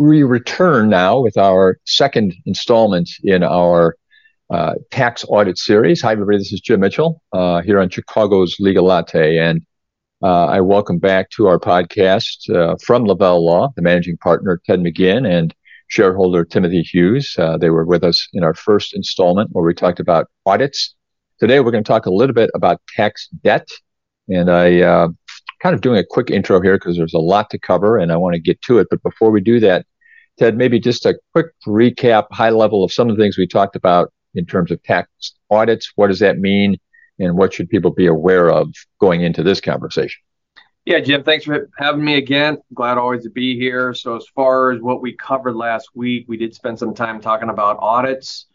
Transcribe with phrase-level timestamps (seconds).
[0.00, 3.96] we return now with our second installment in our
[4.48, 6.00] uh, tax audit series.
[6.00, 6.38] Hi, everybody.
[6.38, 9.36] This is Jim Mitchell uh, here on Chicago's Legal Latte.
[9.36, 9.60] And
[10.22, 14.80] uh, I welcome back to our podcast uh, from Lavelle Law, the managing partner, Ted
[14.80, 15.54] McGinn, and
[15.88, 17.36] shareholder Timothy Hughes.
[17.38, 20.94] Uh, they were with us in our first installment where we talked about audits.
[21.40, 23.68] Today, we're going to talk a little bit about tax debt.
[24.30, 25.08] And I uh,
[25.60, 28.16] kind of doing a quick intro here because there's a lot to cover and I
[28.16, 28.88] want to get to it.
[28.90, 29.84] But before we do that,
[30.40, 33.76] Ted, maybe just a quick recap, high level of some of the things we talked
[33.76, 35.92] about in terms of tax audits.
[35.96, 36.78] What does that mean?
[37.18, 40.22] And what should people be aware of going into this conversation?
[40.86, 42.56] Yeah, Jim, thanks for having me again.
[42.72, 43.92] Glad always to be here.
[43.92, 47.50] So, as far as what we covered last week, we did spend some time talking
[47.50, 48.46] about audits.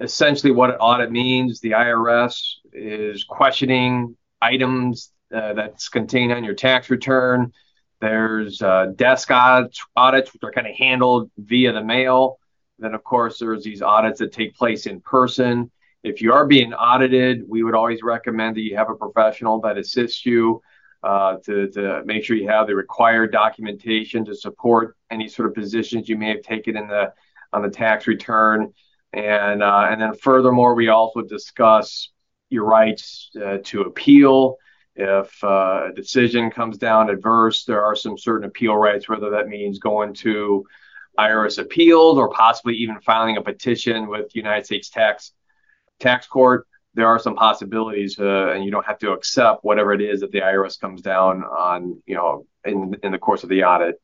[0.00, 2.40] Essentially, what an audit means the IRS
[2.72, 7.52] is questioning items uh, that's contained on your tax return
[8.00, 12.38] there's uh, desk audits, audits, which are kind of handled via the mail.
[12.78, 15.70] Then, of course, there's these audits that take place in person.
[16.02, 19.76] If you are being audited, we would always recommend that you have a professional that
[19.76, 20.62] assists you
[21.02, 25.54] uh, to, to make sure you have the required documentation to support any sort of
[25.54, 27.12] positions you may have taken in the
[27.52, 28.72] on the tax return.
[29.12, 32.10] And uh, and then furthermore, we also discuss
[32.48, 34.56] your rights uh, to appeal
[35.00, 39.48] if uh, a decision comes down adverse, there are some certain appeal rights, whether that
[39.48, 40.64] means going to
[41.18, 45.32] IRS appeals or possibly even filing a petition with United States tax
[45.98, 46.66] tax court.
[46.94, 50.32] There are some possibilities, uh, and you don't have to accept whatever it is that
[50.32, 54.00] the IRS comes down on, you know, in in the course of the audit.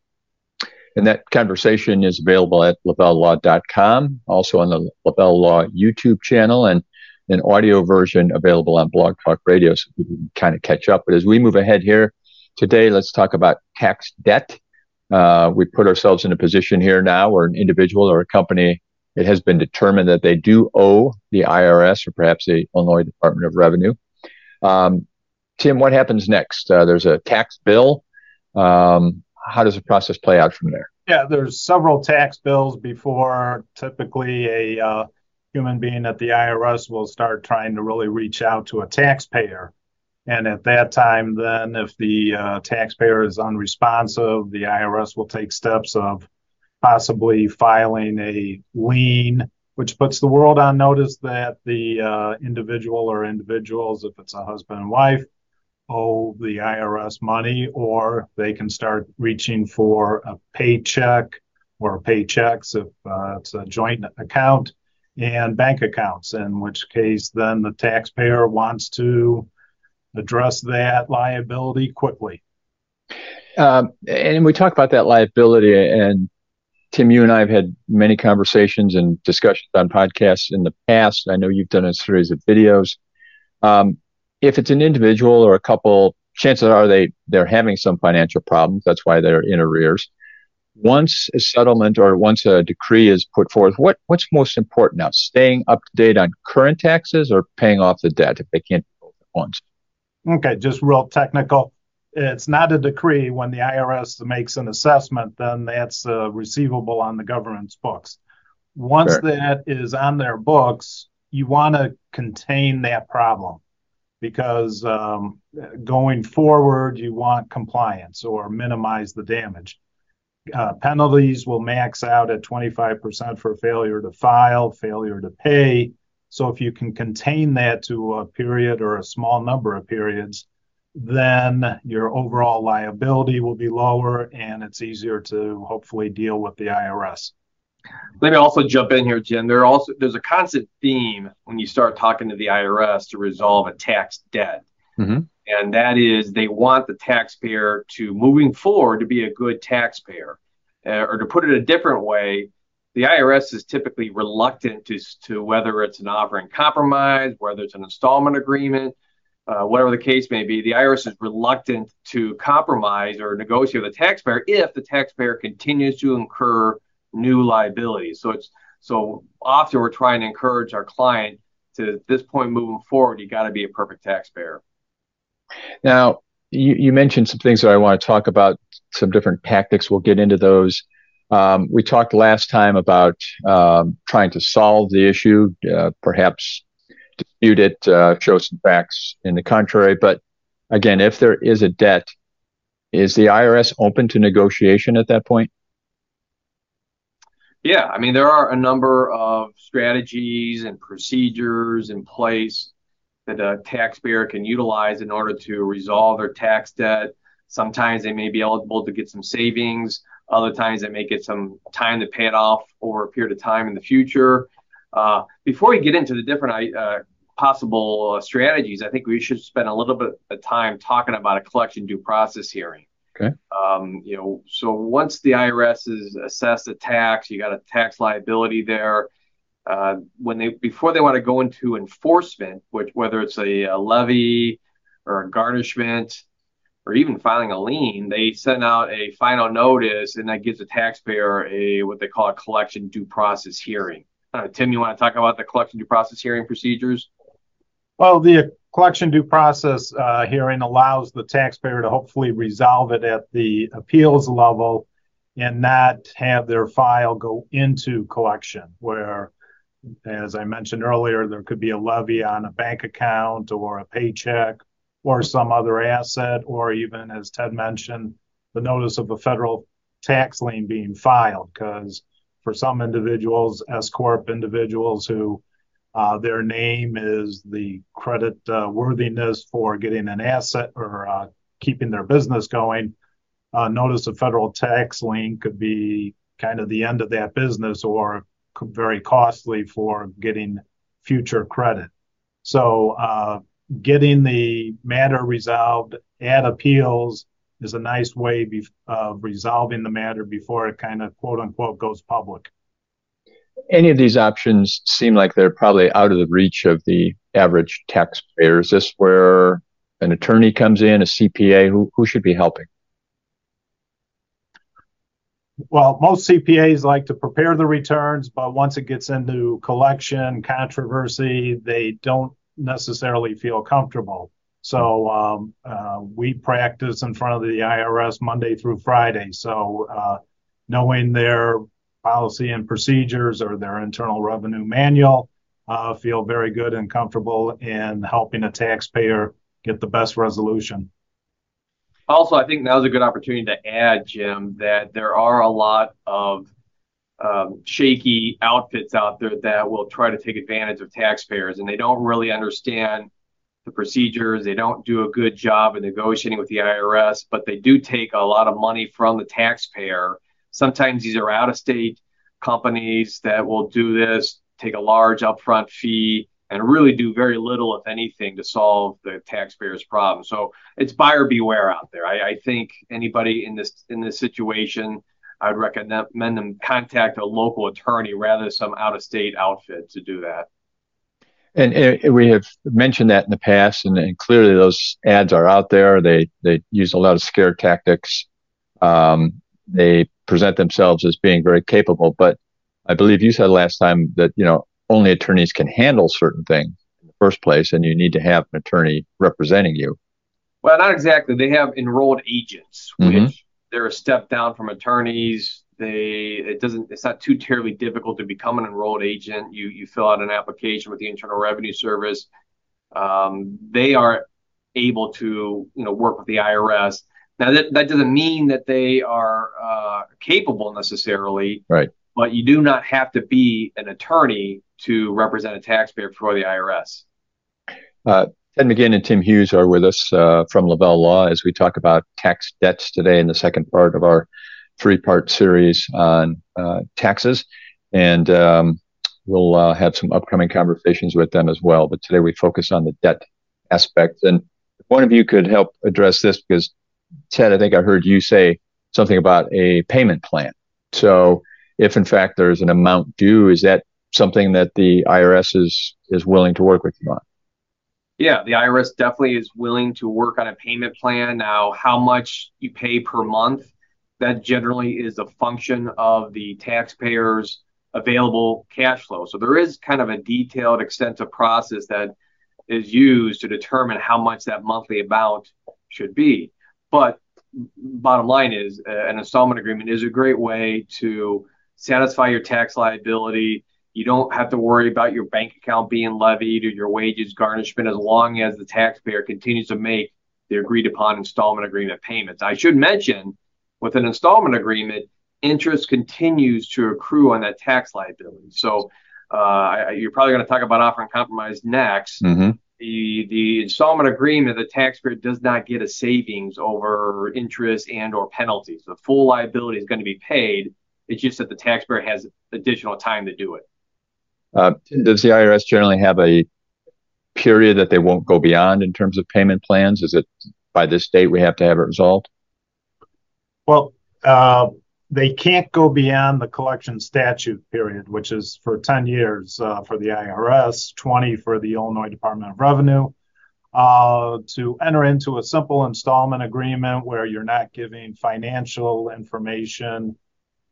[0.97, 6.65] And that conversation is available at lavellelaw.com, also on the Lavelle Law YouTube channel.
[6.65, 6.83] And
[7.29, 11.05] an audio version available on Blog Talk Radio so people can kind of catch up.
[11.07, 12.13] But as we move ahead here
[12.57, 14.59] today, let's talk about tax debt.
[15.11, 18.83] Uh, we put ourselves in a position here now where an individual or a company,
[19.15, 23.47] it has been determined that they do owe the IRS or perhaps the Illinois Department
[23.47, 23.95] of Revenue.
[24.63, 25.07] Um,
[25.59, 26.71] Tim, what happens next?
[26.71, 28.05] Uh, there's a tax bill.
[28.55, 30.91] Um, how does the process play out from there?
[31.09, 35.05] Yeah, there's several tax bills before typically a uh,
[35.57, 39.73] human being at the IRS will start trying to really reach out to a taxpayer.
[40.27, 45.53] And at that time, then if the uh, taxpayer is unresponsive, the IRS will take
[45.53, 46.29] steps of
[46.83, 53.25] possibly filing a lien, which puts the world on notice that the uh, individual or
[53.25, 55.25] individuals, if it's a husband and wife,
[55.89, 61.41] owe the IRS money, or they can start reaching for a paycheck
[61.79, 64.75] or paychecks if uh, it's a joint account
[65.19, 69.49] and bank accounts, in which case then the taxpayer wants to
[70.15, 72.43] address that liability quickly.
[73.57, 76.29] Um, and we talk about that liability, and
[76.93, 81.29] Tim, you and I have had many conversations and discussions on podcasts in the past.
[81.31, 82.97] I know you've done a series of videos.
[83.63, 83.99] Um,
[84.43, 88.83] if it's an individual or a couple, chances are they they're having some financial problems.
[88.85, 90.11] That's why they're in arrears
[90.77, 95.11] once a settlement or once a decree is put forth, what, what's most important now?
[95.11, 98.85] Staying up to date on current taxes or paying off the debt if they can't
[98.85, 99.61] do both at once?
[100.29, 101.73] Okay, just real technical.
[102.13, 103.31] It's not a decree.
[103.31, 108.19] When the IRS makes an assessment, then that's uh, receivable on the government's books.
[108.75, 109.23] Once sure.
[109.23, 113.59] that is on their books, you want to contain that problem
[114.21, 115.41] because um,
[115.85, 119.79] going forward, you want compliance or minimize the damage
[120.55, 125.93] uh, penalties will max out at 25% for failure to file, failure to pay.
[126.29, 130.47] So if you can contain that to a period or a small number of periods,
[130.95, 136.67] then your overall liability will be lower and it's easier to hopefully deal with the
[136.67, 137.33] IRS.
[138.21, 139.47] Let me also jump in here, Jim.
[139.47, 143.69] There also there's a constant theme when you start talking to the IRS to resolve
[143.69, 144.65] a tax debt.
[144.99, 149.63] Mm-hmm and that is they want the taxpayer to moving forward to be a good
[149.63, 150.39] taxpayer.
[150.85, 152.49] Uh, or to put it a different way,
[152.95, 157.75] the IRS is typically reluctant to, to whether it's an offer in compromise, whether it's
[157.75, 158.95] an installment agreement,
[159.49, 160.63] uh, whatever the case may be.
[160.63, 165.99] The IRS is reluctant to compromise or negotiate with the taxpayer if the taxpayer continues
[166.01, 166.79] to incur
[167.13, 168.21] new liabilities.
[168.21, 168.51] So it's
[168.81, 171.41] so often we're trying to encourage our client
[171.77, 174.63] to this point moving forward, you got to be a perfect taxpayer.
[175.83, 176.21] Now,
[176.51, 178.59] you, you, mentioned some things that I want to talk about,
[178.93, 179.91] some different tactics.
[179.91, 180.83] We'll get into those.
[181.31, 183.17] Um, we talked last time about
[183.47, 186.65] um, trying to solve the issue, uh, perhaps
[187.19, 189.97] dispute it, uh, show some facts in the contrary.
[190.01, 190.21] But
[190.71, 192.09] again, if there is a debt,
[192.93, 195.51] is the IRS open to negotiation at that point?
[197.63, 202.73] Yeah, I mean, there are a number of strategies and procedures in place
[203.27, 207.11] that a taxpayer can utilize in order to resolve their tax debt.
[207.49, 210.03] Sometimes they may be eligible to get some savings.
[210.29, 213.43] Other times they may get some time to pay it off over a period of
[213.43, 214.49] time in the future.
[214.93, 216.99] Uh, before we get into the different uh,
[217.37, 221.37] possible uh, strategies, I think we should spend a little bit of time talking about
[221.37, 222.87] a collection due process hearing.
[223.19, 223.35] Okay.
[223.57, 228.01] Um, you know, so once the IRS has assessed a tax, you got a tax
[228.01, 229.09] liability there.
[229.67, 233.77] Uh, when they before they want to go into enforcement, which whether it's a, a
[233.77, 234.61] levy
[235.05, 236.23] or a garnishment,
[236.87, 240.67] or even filing a lien, they send out a final notice, and that gives the
[240.67, 244.05] taxpayer a what they call a collection due process hearing.
[244.33, 247.11] Uh, Tim, you want to talk about the collection due process hearing procedures?
[247.99, 253.33] Well, the collection due process uh, hearing allows the taxpayer to hopefully resolve it at
[253.33, 254.87] the appeals level
[255.37, 259.33] and not have their file go into collection, where,
[260.05, 263.85] as I mentioned earlier, there could be a levy on a bank account or a
[263.85, 264.57] paycheck
[265.03, 268.15] or some other asset, or even, as Ted mentioned,
[268.55, 269.67] the notice of a federal
[270.03, 271.51] tax lien being filed.
[271.53, 272.03] Because
[272.43, 275.43] for some individuals, S Corp individuals who
[275.95, 281.27] uh, their name is the credit uh, worthiness for getting an asset or uh,
[281.61, 282.95] keeping their business going,
[283.55, 287.83] uh, notice of federal tax lien could be kind of the end of that business
[287.85, 288.27] or
[288.63, 290.59] very costly for getting
[291.03, 291.91] future credit.
[292.43, 293.41] So uh,
[293.83, 297.27] getting the matter resolved at appeals
[297.61, 298.49] is a nice way
[298.87, 302.49] of resolving the matter before it kind of quote unquote goes public.
[303.71, 307.85] Any of these options seem like they're probably out of the reach of the average
[307.89, 308.61] taxpayer.
[308.61, 309.63] Is this where
[310.01, 311.71] an attorney comes in, a CPA?
[311.71, 312.67] Who, who should be helping?
[315.77, 321.61] Well, most CPAs like to prepare the returns, but once it gets into collection controversy,
[321.63, 324.33] they don't necessarily feel comfortable.
[324.63, 329.33] So um, uh, we practice in front of the IRS Monday through Friday.
[329.33, 330.19] So uh,
[330.67, 331.59] knowing their
[332.03, 335.29] policy and procedures or their internal revenue manual,
[335.69, 340.91] uh, feel very good and comfortable in helping a taxpayer get the best resolution.
[342.09, 345.91] Also, I think now's a good opportunity to add, Jim, that there are a lot
[346.07, 346.47] of
[347.23, 351.77] um, shaky outfits out there that will try to take advantage of taxpayers, and they
[351.77, 353.11] don't really understand
[353.65, 354.45] the procedures.
[354.45, 358.13] They don't do a good job of negotiating with the IRS, but they do take
[358.13, 360.19] a lot of money from the taxpayer.
[360.53, 362.01] Sometimes these are out of state
[362.41, 367.77] companies that will do this, take a large upfront fee, and really do very little,
[367.77, 370.25] if anything, to solve the taxpayer's problem.
[370.25, 372.07] So it's buyer beware out there.
[372.07, 375.03] I, I think anybody in this in this situation
[375.41, 379.91] I would recommend them contact a local attorney rather than some out of state outfit
[379.91, 380.47] to do that.
[381.55, 385.49] And, and, we have mentioned that in the past, and, and, clearly those ads are
[385.49, 386.03] out there.
[386.03, 388.27] They they use a lot of scare tactics.
[388.83, 392.39] Um, they present themselves as being very capable, but
[392.85, 396.73] I believe you said last time that you know only attorneys can handle certain things
[397.01, 399.99] in the first place, and you need to have an attorney representing you.
[400.63, 401.37] Well, not exactly.
[401.37, 403.27] They have enrolled agents, mm-hmm.
[403.27, 405.63] which they're a step down from attorneys.
[405.79, 409.53] They it doesn't it's not too terribly difficult to become an enrolled agent.
[409.53, 412.27] You you fill out an application with the Internal Revenue Service.
[412.95, 414.27] Um, they are
[414.75, 417.03] able to you know work with the IRS.
[417.39, 421.65] Now that that doesn't mean that they are uh, capable necessarily.
[421.69, 421.91] Right.
[422.15, 426.43] But you do not have to be an attorney to represent a taxpayer before the
[426.43, 427.03] IRS.
[428.05, 431.53] Uh, Ted McGinn and Tim Hughes are with us uh, from Lavelle Law as we
[431.53, 434.29] talk about tax debts today in the second part of our
[434.79, 437.45] three part series on uh, taxes.
[437.93, 438.81] And um,
[439.27, 441.87] we'll uh, have some upcoming conversations with them as well.
[441.89, 443.21] But today we focus on the debt
[443.71, 444.23] aspect.
[444.23, 444.43] And
[444.89, 446.73] one of you could help address this because,
[447.31, 448.59] Ted, I think I heard you say
[448.93, 450.53] something about a payment plan.
[450.93, 451.43] So,
[451.79, 453.85] if in fact there's an amount due, is that
[454.17, 457.21] something that the IRS is is willing to work with you on?
[458.19, 461.37] Yeah, the IRS definitely is willing to work on a payment plan.
[461.37, 463.71] Now, how much you pay per month,
[464.21, 467.61] that generally is a function of the taxpayer's
[467.93, 469.27] available cash flow.
[469.27, 472.11] So there is kind of a detailed, extensive process that
[472.69, 475.51] is used to determine how much that monthly amount
[475.89, 476.53] should be.
[476.91, 477.19] But
[477.77, 481.47] bottom line is, uh, an installment agreement is a great way to
[481.77, 483.65] satisfy your tax liability
[483.97, 487.89] you don't have to worry about your bank account being levied or your wages garnishment
[487.89, 490.13] as long as the taxpayer continues to make
[490.51, 492.43] the agreed upon installment agreement payments.
[492.43, 493.39] I should mention
[493.81, 495.07] with an installment agreement,
[495.41, 498.51] interest continues to accrue on that tax liability.
[498.51, 498.91] So
[499.31, 502.23] uh, you're probably going to talk about offer and compromise next.
[502.23, 502.51] Mm-hmm.
[502.79, 508.29] The the installment agreement, the taxpayer does not get a savings over interest and or
[508.29, 508.83] penalties.
[508.87, 510.75] The full liability is going to be paid.
[511.09, 513.63] It's just that the taxpayer has additional time to do it.
[514.57, 514.73] Uh,
[515.03, 516.47] does the IRS generally have a
[517.35, 520.03] period that they won't go beyond in terms of payment plans?
[520.03, 520.27] Is it
[520.73, 522.29] by this date we have to have it resolved?
[523.67, 523.93] Well,
[524.25, 524.69] uh,
[525.11, 529.99] they can't go beyond the collection statute period, which is for 10 years uh, for
[529.99, 533.11] the IRS, 20 for the Illinois Department of Revenue,
[533.75, 540.17] uh, to enter into a simple installment agreement where you're not giving financial information.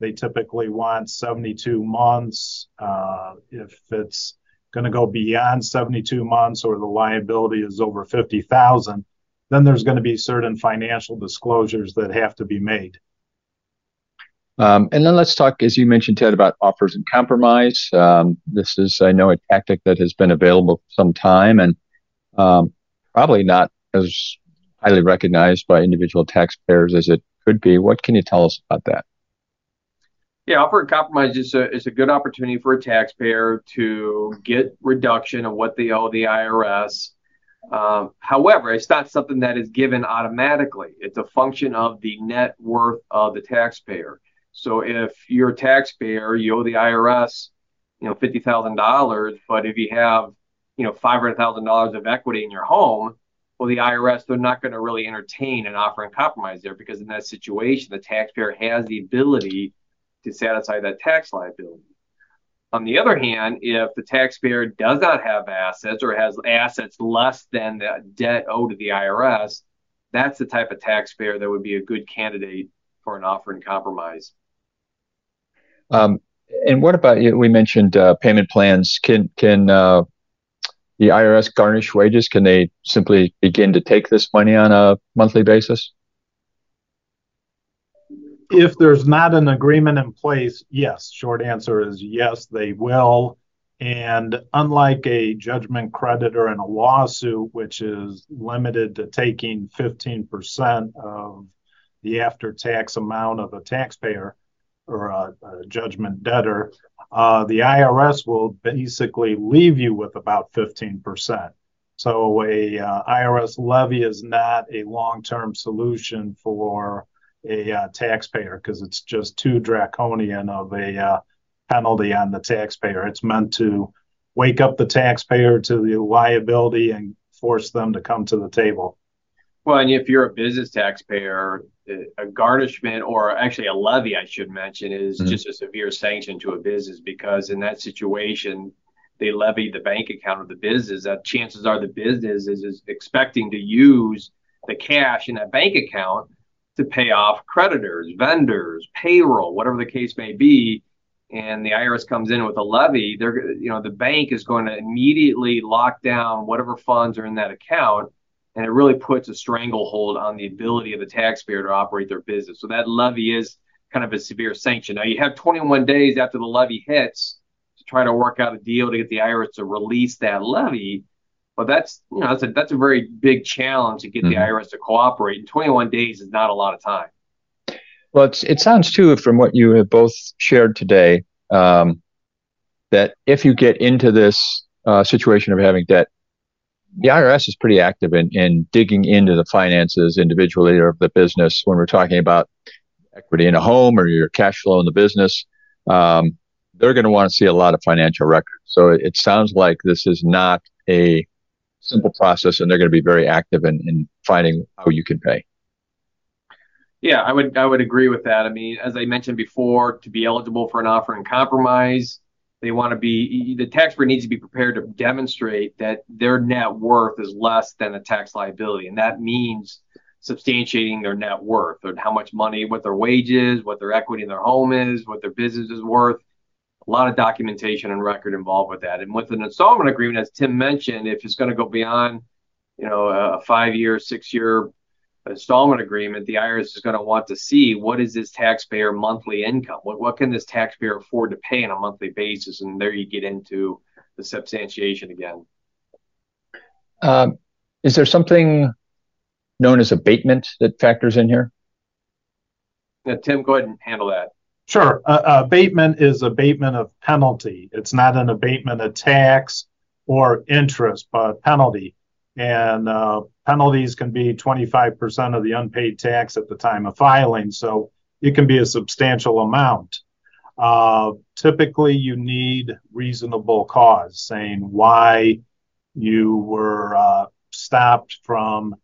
[0.05, 2.69] They typically want 72 months.
[2.79, 4.37] Uh, if it's
[4.75, 9.03] going to go beyond 72 months or the liability is over 50,000,
[9.49, 12.99] then there's going to be certain financial disclosures that have to be made.
[14.59, 17.89] Um, and then let's talk, as you mentioned, Ted, about offers and compromise.
[17.95, 21.77] Um, this is, I know, a tactic that has been available for some time and
[22.37, 22.75] um,
[23.15, 24.37] probably not as
[24.83, 27.79] highly recognized by individual taxpayers as it could be.
[27.79, 29.07] What can you tell us about that?
[30.47, 34.77] Yeah, offer and compromise is a, is a good opportunity for a taxpayer to get
[34.83, 37.11] reduction of what they owe the IRS.
[37.73, 40.91] Um, however, it's not something that is given automatically.
[41.01, 44.21] It's a function of the net worth of the taxpayer.
[44.53, 47.49] So if you're a taxpayer, you owe the IRS,
[48.01, 50.31] you know, fifty thousand dollars, but if you have,
[50.77, 53.15] you know, five hundred thousand dollars of equity in your home,
[53.59, 57.01] well, the IRS they're not going to really entertain an offer and compromise there because
[57.01, 59.73] in that situation, the taxpayer has the ability
[60.25, 61.83] to satisfy that tax liability.
[62.73, 67.47] On the other hand, if the taxpayer does not have assets or has assets less
[67.52, 69.62] than the debt owed to the IRS,
[70.12, 72.69] that's the type of taxpayer that would be a good candidate
[73.04, 74.33] for an offer and compromise.
[75.90, 76.21] Um,
[76.66, 77.19] and what about?
[77.19, 78.99] We mentioned uh, payment plans.
[79.02, 80.02] Can can uh,
[80.99, 82.28] the IRS garnish wages?
[82.28, 85.93] Can they simply begin to take this money on a monthly basis?
[88.51, 91.11] If there's not an agreement in place, yes.
[91.13, 93.39] Short answer is yes, they will.
[93.81, 101.47] And unlike a judgment creditor in a lawsuit, which is limited to taking 15% of
[102.03, 104.37] the after tax amount of a taxpayer,
[104.87, 106.73] or a, a judgment debtor,
[107.11, 111.51] uh, the IRS will basically leave you with about 15%.
[111.97, 117.07] So a uh, IRS levy is not a long-term solution for
[117.49, 121.21] a uh, taxpayer because it's just too draconian of a uh,
[121.71, 123.07] penalty on the taxpayer.
[123.07, 123.93] It's meant to
[124.35, 128.99] wake up the taxpayer to the liability and force them to come to the table.
[129.65, 131.65] Well, and if you're a business taxpayer,
[132.19, 135.31] a garnishment or actually a levy, I should mention, is mm-hmm.
[135.31, 138.73] just a severe sanction to a business because in that situation,
[139.19, 141.05] they levy the bank account of the business.
[141.05, 144.33] That chances are the business is, is expecting to use
[144.67, 146.31] the cash in that bank account
[146.76, 150.83] to pay off creditors, vendors, payroll, whatever the case may be.
[151.33, 154.66] And the IRS comes in with a levy, they're you know the bank is going
[154.66, 158.12] to immediately lock down whatever funds are in that account
[158.57, 162.21] and it really puts a stranglehold on the ability of the taxpayer to operate their
[162.21, 162.61] business.
[162.61, 163.57] So that levy is
[163.93, 164.97] kind of a severe sanction.
[164.97, 167.38] Now you have 21 days after the levy hits
[167.78, 171.04] to try to work out a deal to get the IRS to release that levy.
[171.57, 174.31] But that's you know that's a that's a very big challenge to get mm-hmm.
[174.31, 175.39] the IRS to cooperate.
[175.39, 177.07] And 21 days is not a lot of time.
[178.13, 182.01] Well, it sounds too from what you have both shared today um,
[182.91, 186.09] that if you get into this uh, situation of having debt,
[186.99, 191.09] the IRS is pretty active in, in digging into the finances individually or of the
[191.09, 192.49] business when we're talking about
[193.17, 195.45] equity in a home or your cash flow in the business.
[195.89, 196.39] Um,
[196.75, 198.63] they're going to want to see a lot of financial records.
[198.65, 201.27] So it, it, sounds like this is not a
[201.85, 205.21] simple process, and they're going to be very active in, in finding how you can
[205.21, 205.45] pay.
[207.00, 208.47] Yeah, I would I would agree with that.
[208.47, 212.19] I mean, as I mentioned before, to be eligible for an offer and compromise,
[212.62, 216.75] they want to be the taxpayer needs to be prepared to demonstrate that their net
[216.75, 219.81] worth is less than the tax liability, and that means
[220.23, 224.29] substantiating their net worth or how much money, what their wages, what their equity in
[224.31, 226.17] their home is, what their business is worth.
[226.87, 229.00] A lot of documentation and record involved with that.
[229.00, 232.21] And with an installment agreement, as Tim mentioned, if it's going to go beyond,
[232.76, 234.71] you know, a five-year, six-year
[235.29, 239.45] installment agreement, the IRS is going to want to see what is this taxpayer monthly
[239.45, 239.81] income?
[239.83, 242.61] What, what can this taxpayer afford to pay on a monthly basis?
[242.61, 243.81] And there you get into
[244.17, 245.47] the substantiation again.
[247.00, 247.38] Um,
[247.83, 248.73] is there something
[249.59, 251.50] known as abatement that factors in here?
[253.05, 254.31] Yeah, Tim, go ahead and handle that.
[254.66, 255.02] Sure.
[255.04, 257.68] Uh, abatement is abatement of penalty.
[257.73, 259.66] It's not an abatement of tax
[260.06, 261.94] or interest, but penalty.
[262.37, 267.50] And uh, penalties can be 25% of the unpaid tax at the time of filing.
[267.50, 267.90] So
[268.23, 270.00] it can be a substantial amount.
[270.56, 275.40] Uh, typically, you need reasonable cause saying why
[275.94, 278.76] you were uh, stopped from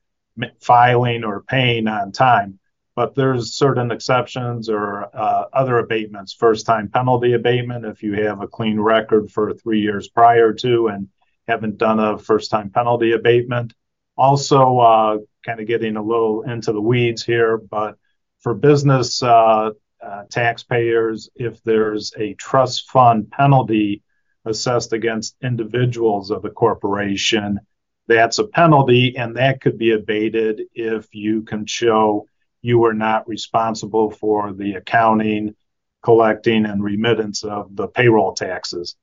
[0.61, 2.60] filing or paying on time.
[3.01, 6.35] But there's certain exceptions or uh, other abatements.
[6.35, 10.89] First time penalty abatement, if you have a clean record for three years prior to
[10.89, 11.09] and
[11.49, 13.73] haven't done a first time penalty abatement.
[14.19, 15.17] Also, uh,
[15.47, 17.97] kind of getting a little into the weeds here, but
[18.41, 19.71] for business uh,
[20.07, 24.03] uh, taxpayers, if there's a trust fund penalty
[24.45, 27.61] assessed against individuals of the corporation,
[28.09, 32.27] that's a penalty, and that could be abated if you can show
[32.63, 35.55] you were not responsible for the accounting,
[36.03, 38.97] collecting, and remittance of the payroll taxes.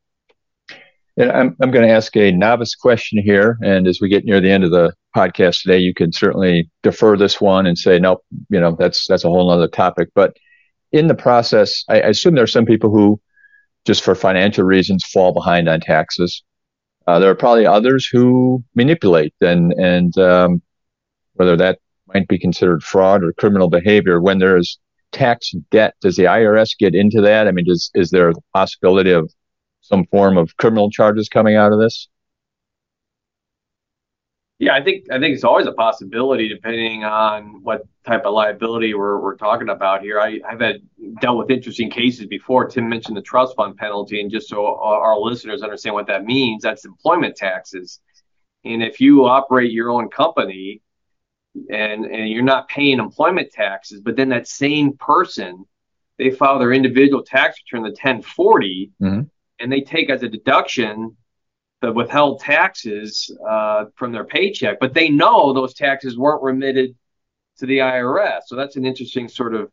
[1.17, 3.57] And I'm, I'm going to ask a novice question here.
[3.61, 7.17] And as we get near the end of the podcast today, you can certainly defer
[7.17, 10.09] this one and say, nope, you know, that's, that's a whole other topic.
[10.13, 10.37] But
[10.91, 13.19] in the process, I, I assume there are some people who
[13.85, 16.43] just for financial reasons fall behind on taxes.
[17.07, 20.61] Uh, there are probably others who manipulate and, and, um,
[21.33, 21.79] whether that
[22.13, 24.79] might be considered fraud or criminal behavior when there is
[25.11, 25.95] tax debt.
[26.01, 27.47] Does the IRS get into that?
[27.47, 29.31] I mean, does, is there a possibility of
[29.81, 32.07] some form of criminal charges coming out of this?
[34.59, 38.95] Yeah, I think I think it's always a possibility depending on what type of liability
[38.95, 40.19] we're we're talking about here.
[40.19, 40.77] I, I've had
[41.21, 42.67] dealt with interesting cases before.
[42.67, 46.25] Tim mentioned the trust fund penalty, and just so our, our listeners understand what that
[46.25, 47.99] means, that's employment taxes.
[48.65, 50.81] And if you operate your own company
[51.69, 55.65] and and you're not paying employment taxes, but then that same person
[56.17, 59.21] they file their individual tax return, the 1040, mm-hmm
[59.59, 61.15] and they take as a deduction
[61.81, 66.95] the withheld taxes uh, from their paycheck, but they know those taxes weren't remitted
[67.59, 68.41] to the IRS.
[68.47, 69.71] So that's an interesting sort of,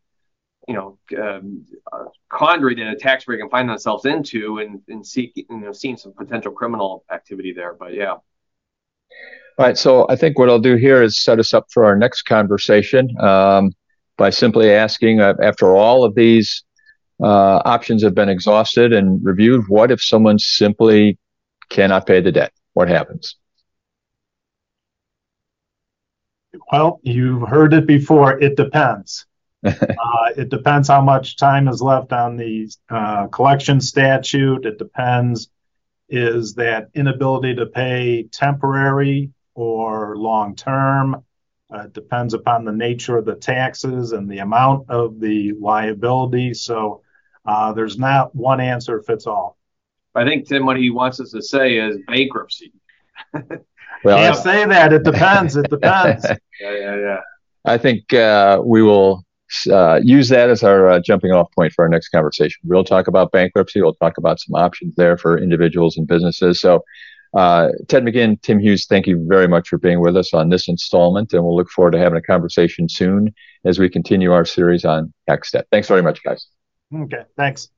[0.67, 5.33] you know, um, uh, quandary that a taxpayer can find themselves into, and and seek,
[5.35, 7.73] you know, seeing some potential criminal activity there.
[7.73, 8.15] But yeah.
[9.57, 9.77] All right.
[9.77, 13.09] So I think what I'll do here is set us up for our next conversation
[13.21, 13.71] um,
[14.17, 16.63] by simply asking, uh, after all of these
[17.23, 19.63] uh, options have been exhausted and reviewed.
[19.69, 21.17] What if someone simply
[21.69, 22.51] cannot pay the debt?
[22.73, 23.37] What happens?
[26.71, 28.37] Well, you've heard it before.
[28.37, 29.25] It depends.
[29.65, 29.71] uh,
[30.35, 34.65] it depends how much time is left on the uh, collection statute.
[34.65, 35.49] It depends
[36.07, 41.23] is that inability to pay temporary or long term.
[41.73, 46.53] Uh, it depends upon the nature of the taxes and the amount of the liability.
[46.53, 47.01] So
[47.45, 49.57] uh, there's not one answer fits all.
[50.13, 52.71] I think Tim, what he wants us to say is bankruptcy.
[53.33, 54.93] well, can't say that.
[54.93, 55.57] It depends.
[55.57, 56.25] It depends.
[56.61, 57.19] yeah, yeah, yeah.
[57.65, 59.25] I think uh, we will
[59.69, 62.61] uh, use that as our uh, jumping off point for our next conversation.
[62.63, 63.81] We'll talk about bankruptcy.
[63.81, 66.59] We'll talk about some options there for individuals and businesses.
[66.59, 66.83] So,
[67.35, 70.67] uh, Ted McGinn, Tim Hughes, thank you very much for being with us on this
[70.67, 73.33] installment, and we'll look forward to having a conversation soon
[73.65, 75.67] as we continue our series on tax debt.
[75.71, 76.47] Thanks very much, guys.
[76.93, 77.69] Okay, thanks.